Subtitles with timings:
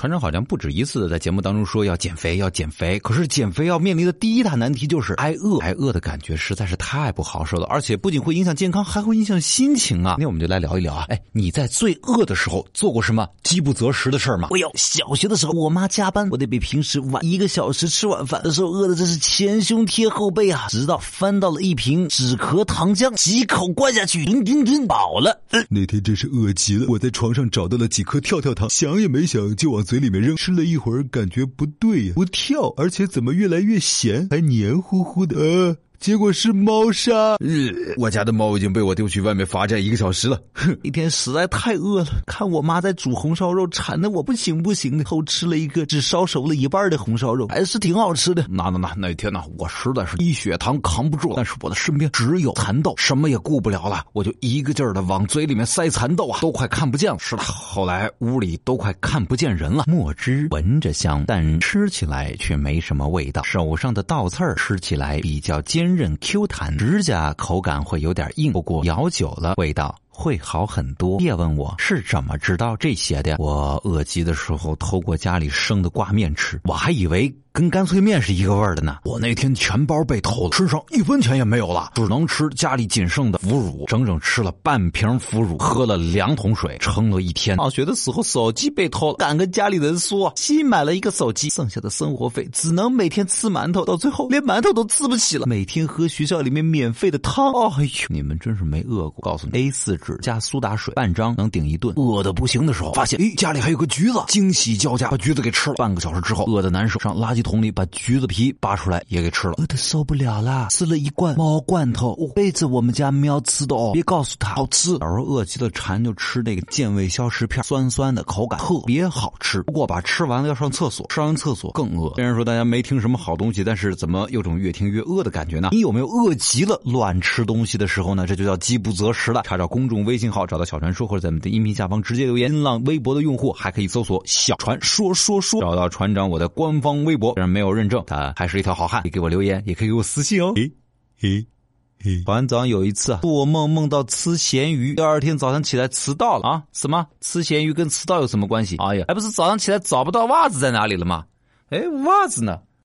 [0.00, 2.98] 船长好像不止一次的在节目当中说要减肥，要减肥。
[3.00, 10.16] 可是减肥要面临的第一大难题就是挨饿，挨饿的感觉实在是太不好受了，而且不仅会影响健康，还会影响心情啊。
[10.18, 14.48] 那我们就来聊一聊啊，哎，你在最饿的时候做过什么饥不择食的事儿吗？
[14.50, 25.38] 我有，小学的时候我妈加班，我得比平时晚一个小时吃晚饭的时候，饿的真是前胸贴后背啊，直到翻到了一瓶止咳糖浆，几口灌下去，吨吨吨饱了。
[25.68, 35.36] 那天真是饿极了，我在床上找到了几颗跳跳糖，想也没想就往嘴里面扔，吃了一会儿，感觉不对呀，不跳，而且怎么越来越咸，还黏糊糊的。
[35.36, 37.12] 呃结果是猫砂。
[37.12, 37.38] 呃，
[37.98, 40.40] 我家的猫已经被我丢去外面罚站一个小时了。
[40.54, 48.46] 哼， 一天实在太饿了，看我妈在煮红烧肉，馋的我不行不行的，偷吃了一个只烧熟了一半的红烧肉，还是挺好吃的。
[48.48, 57.18] 那那那那天呢，我实在是低血糖扛不住，但是我的身边只有蚕豆，什么也顾不了了，我就一个劲儿的往嘴里面塞蚕豆啊，都快看不见了。
[57.18, 59.84] 是的，后来屋里都快看不见人了。
[59.86, 63.42] 墨汁闻着香，但吃起来却没什么味道。
[63.42, 71.16] 手上的倒刺儿吃起来比较坚韧 Q 弹，指甲口感会有点硬，不过咬久了味道会好很多。
[71.16, 78.98] 别问我是怎么知道这些的，我饿极的时候偷过家里剩的挂面吃，我还以为跟干脆面是一个味儿的呢。
[79.04, 87.56] 我那天钱包被偷了，身上一分钱也没有了，只能吃家里仅剩的腐乳，整整吃了半瓶腐乳，喝了两桶水，撑了一天。
[87.56, 97.50] 放学的时候手机被偷了，敢跟家里人说，新买了一个手机，剩下的生活费只能每天吃馒头，到最后连馒头都吃不起了，每天喝学校里面免费的汤。
[97.70, 99.22] 哎呦，你们真是没饿过。
[99.22, 101.94] 告诉你，A 四纸加苏打水半张能顶一顿。
[101.96, 105.76] 饿的不行的时候，发现诶家里还有个橘子，惊喜交加，把橘子给吃了。
[105.76, 109.54] 半个小时之后，饿的难受，上垃圾桶里把橘子皮扒出来也给吃了。
[109.58, 114.92] 饿的受不了啦，吃了一罐猫罐头，背着我们家喵吃的哦，别告诉他好吃。
[114.92, 119.62] 有时候饿极了馋就吃那个健胃消食片，酸酸的，口感特别好吃。
[119.62, 122.12] 不过吧吃完了要上厕所，上完厕所更饿。
[122.14, 125.68] 虽然说大家没听什么好东西，但是怎么有种越听越饿的感觉呢？
[125.72, 128.26] 你有没有饿极了乱吃东西的时候呢？
[128.26, 129.42] 这就叫饥不择食了。
[129.44, 132.50] 查找公众微信号，找到小传说，或者在我们的音频下方直接留言。
[132.50, 139.02] 新浪微博的用户还可以搜索“小传说说说”，找到船长我的官方微博，虽然没有认证，他还是一条好汉。
[139.04, 140.52] 你给我留言，也可以给我私信哦。
[140.56, 140.72] 诶
[141.22, 141.46] 诶
[142.04, 146.62] 诶，船长有一次啊，做梦梦到吃咸鱼，第二天早上起来迟到了啊！
[146.72, 147.06] 什么？
[147.20, 148.76] 吃咸鱼跟迟到有什么关系？
[148.78, 151.24] 哎呀，还不是早上起来找不到袜子在哪里了吗？
[151.68, 152.58] 哎，袜子呢？